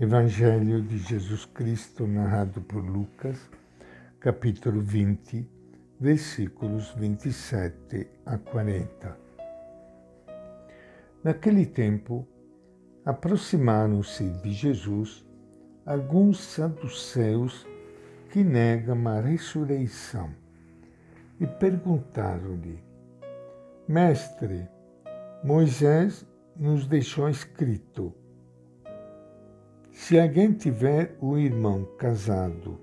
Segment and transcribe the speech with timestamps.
[0.00, 3.48] Evangelho de Jesus Cristo, narrado por Lucas,
[4.18, 5.48] capítulo 20,
[6.00, 9.16] versículos 27 a 40.
[11.22, 12.26] Naquele tempo,
[13.04, 15.24] aproximaram-se de Jesus
[15.86, 17.64] alguns saduceus
[18.32, 20.34] que negam a ressurreição
[21.38, 22.82] e perguntaram-lhe:
[23.86, 24.68] Mestre,
[25.44, 26.26] Moisés
[26.56, 28.12] nos deixou escrito
[29.94, 32.80] se alguém tiver um irmão casado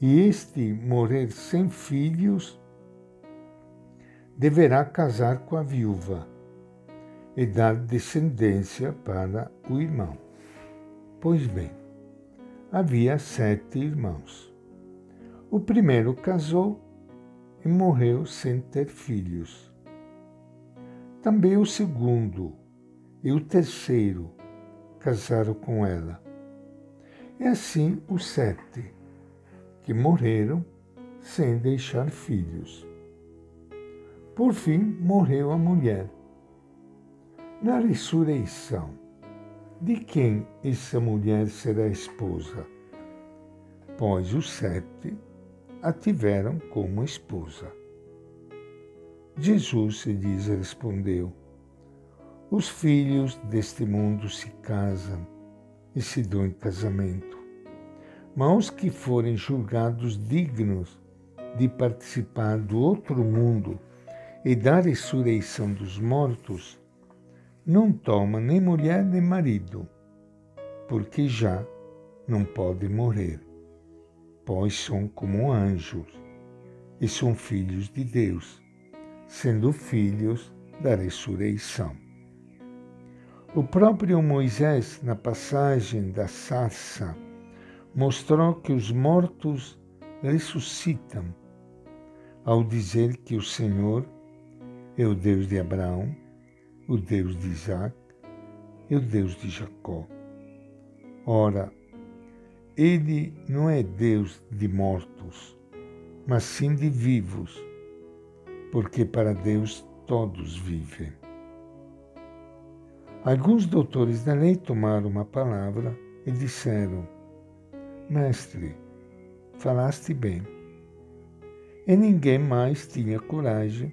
[0.00, 2.58] e este morrer sem filhos,
[4.38, 6.24] deverá casar com a viúva
[7.36, 10.16] e dar descendência para o irmão.
[11.20, 11.72] Pois bem,
[12.70, 14.54] havia sete irmãos.
[15.50, 16.80] O primeiro casou
[17.64, 19.74] e morreu sem ter filhos.
[21.20, 22.54] Também o segundo
[23.24, 24.35] e o terceiro
[25.06, 26.20] casaram com ela.
[27.38, 28.92] E assim os sete,
[29.84, 30.66] que morreram
[31.20, 32.84] sem deixar filhos.
[34.34, 36.10] Por fim, morreu a mulher.
[37.62, 38.90] Na ressurreição,
[39.80, 42.66] de quem essa mulher será esposa?
[43.96, 45.16] Pois os sete
[45.82, 47.72] a tiveram como esposa.
[49.38, 51.32] Jesus lhes respondeu:
[52.56, 55.26] os filhos deste mundo se casam
[55.94, 57.36] e se dão em casamento,
[58.34, 60.98] mas os que forem julgados dignos
[61.58, 63.78] de participar do outro mundo
[64.42, 66.80] e da ressurreição dos mortos,
[67.66, 69.86] não tomam nem mulher nem marido,
[70.88, 71.62] porque já
[72.26, 73.38] não podem morrer,
[74.46, 76.08] pois são como anjos
[77.02, 78.62] e são filhos de Deus,
[79.26, 80.50] sendo filhos
[80.80, 82.05] da ressurreição.
[83.56, 87.16] O próprio Moisés, na passagem da sarça,
[87.94, 89.80] mostrou que os mortos
[90.22, 91.34] ressuscitam,
[92.44, 94.06] ao dizer que o Senhor
[94.98, 96.14] é o Deus de Abraão,
[96.86, 97.96] o Deus de Isaac
[98.90, 100.06] e o Deus de Jacó.
[101.24, 101.72] Ora,
[102.76, 105.58] ele não é Deus de mortos,
[106.26, 107.58] mas sim de vivos,
[108.70, 111.10] porque para Deus todos vivem.
[113.26, 117.04] Alguns doutores da lei tomaram uma palavra e disseram:
[118.08, 118.76] Mestre,
[119.58, 120.44] falaste bem.
[121.88, 123.92] E ninguém mais tinha coragem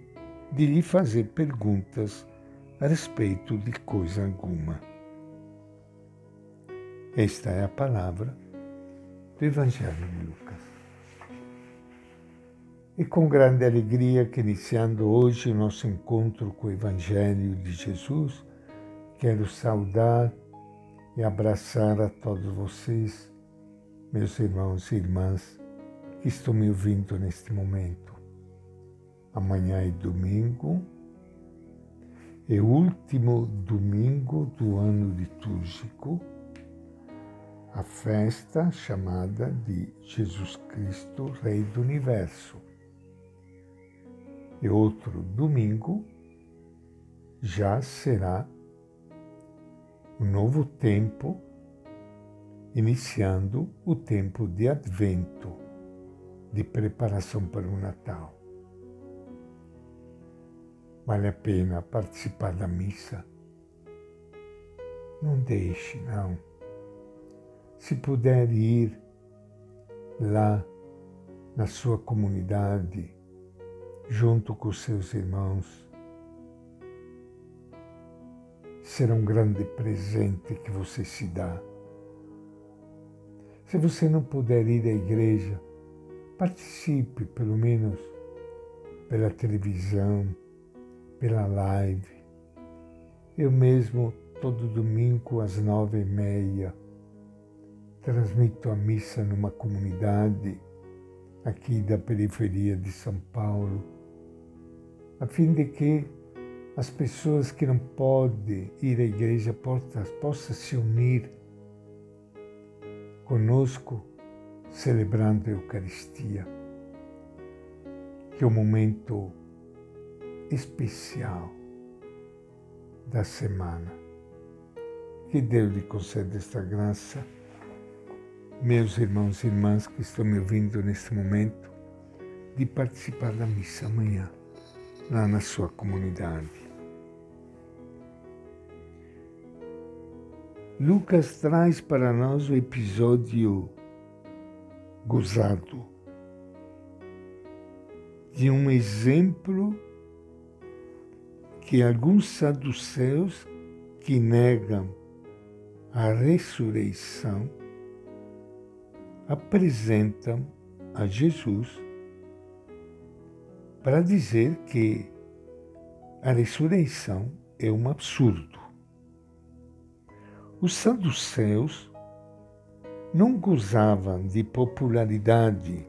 [0.52, 2.28] de lhe fazer perguntas
[2.80, 4.80] a respeito de coisa alguma.
[7.18, 8.38] Esta é a palavra
[9.40, 10.62] do Evangelho de Lucas.
[13.00, 18.46] E com grande alegria que iniciando hoje o nosso encontro com o Evangelho de Jesus,
[19.24, 20.34] Quero saudar
[21.16, 23.32] e abraçar a todos vocês,
[24.12, 25.58] meus irmãos e irmãs
[26.22, 28.14] que estão me ouvindo neste momento.
[29.34, 30.82] Amanhã é domingo,
[32.50, 36.20] é o último domingo do ano litúrgico,
[37.74, 42.58] a festa chamada de Jesus Cristo, Rei do Universo.
[44.62, 46.04] E outro domingo
[47.42, 48.46] já será
[50.20, 51.42] um novo tempo,
[52.76, 55.54] iniciando o tempo de advento,
[56.52, 58.34] de preparação para o Natal.
[61.06, 63.26] Vale a pena participar da missa.
[65.22, 66.38] Não deixe, não.
[67.78, 68.98] Se puder ir
[70.20, 70.64] lá
[71.56, 73.14] na sua comunidade,
[74.10, 75.88] junto com seus irmãos,
[78.94, 81.60] será um grande presente que você se dá.
[83.66, 85.60] Se você não puder ir à igreja,
[86.38, 88.00] participe pelo menos
[89.10, 90.28] pela televisão,
[91.20, 92.24] pela live.
[93.36, 96.72] Eu mesmo, todo domingo às nove e meia,
[98.04, 100.62] transmito a missa numa comunidade
[101.44, 103.84] aqui da periferia de São Paulo,
[105.20, 106.06] a fim de que
[106.76, 111.30] as pessoas que não podem ir à igreja possam, possam se unir
[113.26, 114.04] conosco
[114.72, 116.48] celebrando a Eucaristia,
[118.36, 119.32] que é um momento
[120.50, 121.52] especial
[123.08, 123.92] da semana.
[125.30, 127.24] Que Deus lhe conceda esta graça.
[128.62, 131.72] Meus irmãos e irmãs que estão me ouvindo neste momento,
[132.56, 134.30] de participar da missa amanhã,
[135.12, 136.63] lá na sua comunidade.
[140.86, 143.70] Lucas traz para nós o episódio
[145.08, 145.82] gozado
[148.34, 149.80] de um exemplo
[151.62, 153.48] que alguns saduceus
[154.02, 154.94] que negam
[155.94, 157.50] a ressurreição
[159.30, 160.46] apresentam
[160.94, 161.82] a Jesus
[163.82, 165.10] para dizer que
[166.22, 168.63] a ressurreição é um absurdo.
[170.64, 171.92] Os saduceus
[173.14, 175.86] não gozavam de popularidade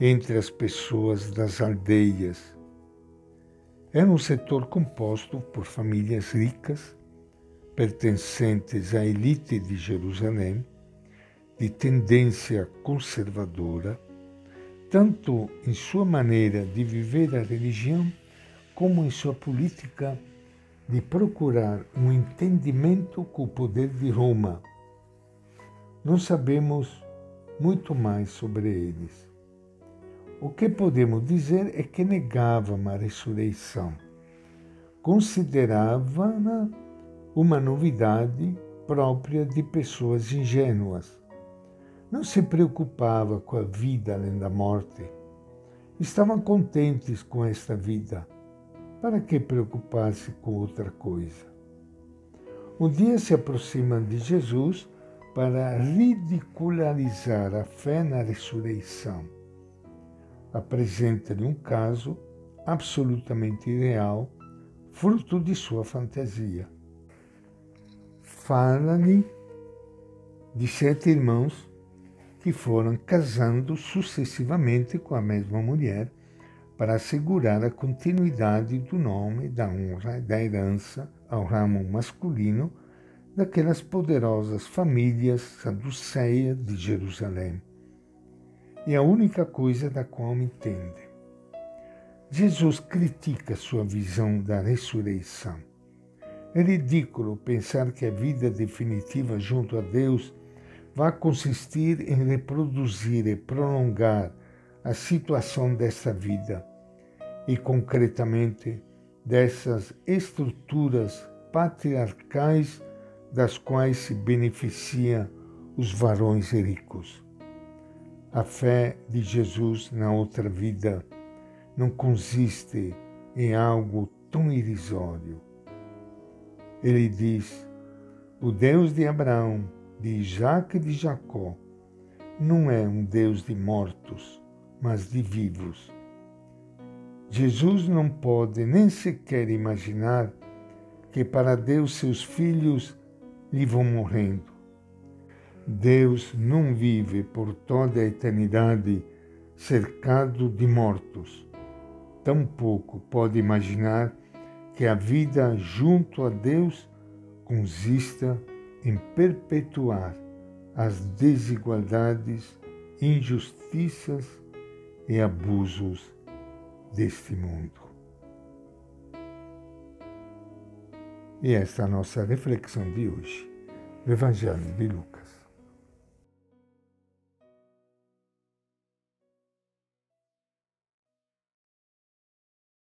[0.00, 2.56] entre as pessoas das aldeias.
[3.92, 6.96] Era um setor composto por famílias ricas,
[7.76, 10.64] pertencentes à elite de Jerusalém,
[11.58, 14.00] de tendência conservadora,
[14.88, 18.10] tanto em sua maneira de viver a religião
[18.74, 20.18] como em sua política
[20.88, 24.62] de procurar um entendimento com o poder de Roma.
[26.04, 27.02] Não sabemos
[27.58, 29.30] muito mais sobre eles.
[30.40, 33.92] O que podemos dizer é que negavam a ressurreição,
[35.00, 36.68] consideravam-na
[37.34, 41.18] uma novidade própria de pessoas ingênuas.
[42.10, 45.02] Não se preocupava com a vida além da morte.
[45.98, 48.26] Estavam contentes com esta vida
[49.02, 51.44] para que preocupar-se com outra coisa?
[52.78, 54.88] Um dia se aproximam de Jesus
[55.34, 59.24] para ridicularizar a fé na ressurreição.
[60.54, 62.16] Apresenta-lhe um caso
[62.64, 64.30] absolutamente irreal,
[64.92, 66.68] fruto de sua fantasia.
[68.22, 69.26] Fala-lhe
[70.54, 71.68] de sete irmãos
[72.38, 76.08] que foram casando sucessivamente com a mesma mulher
[76.76, 82.72] para assegurar a continuidade do nome, da honra e da herança ao ramo masculino
[83.36, 87.62] daquelas poderosas famílias saduceias de Jerusalém.
[88.86, 91.08] É a única coisa da qual me entende.
[92.30, 95.56] Jesus critica sua visão da ressurreição.
[96.54, 100.34] É ridículo pensar que a vida definitiva junto a Deus
[100.94, 104.32] vai consistir em reproduzir e prolongar
[104.84, 106.66] a situação dessa vida
[107.46, 108.82] e, concretamente,
[109.24, 112.82] dessas estruturas patriarcais
[113.32, 115.28] das quais se beneficiam
[115.76, 117.24] os varões ricos.
[118.32, 121.04] A fé de Jesus na outra vida
[121.76, 122.94] não consiste
[123.36, 125.40] em algo tão irrisório.
[126.82, 127.66] Ele diz:
[128.40, 129.64] o Deus de Abraão,
[130.00, 131.56] de Isaac e de Jacó
[132.40, 134.41] não é um Deus de mortos,
[134.82, 135.92] mas de vivos.
[137.30, 140.32] Jesus não pode nem sequer imaginar
[141.12, 142.98] que para Deus seus filhos
[143.52, 144.52] lhe vão morrendo.
[145.64, 149.04] Deus não vive por toda a eternidade
[149.56, 151.46] cercado de mortos.
[152.24, 154.12] Tampouco pode imaginar
[154.74, 156.88] que a vida junto a Deus
[157.44, 158.36] consista
[158.84, 160.16] em perpetuar
[160.74, 162.58] as desigualdades,
[163.00, 164.41] injustiças
[165.08, 166.12] e abusos
[166.94, 167.80] deste mundo.
[171.42, 173.50] E esta é a nossa reflexão de hoje,
[174.06, 175.41] do Evangelho de Lucas.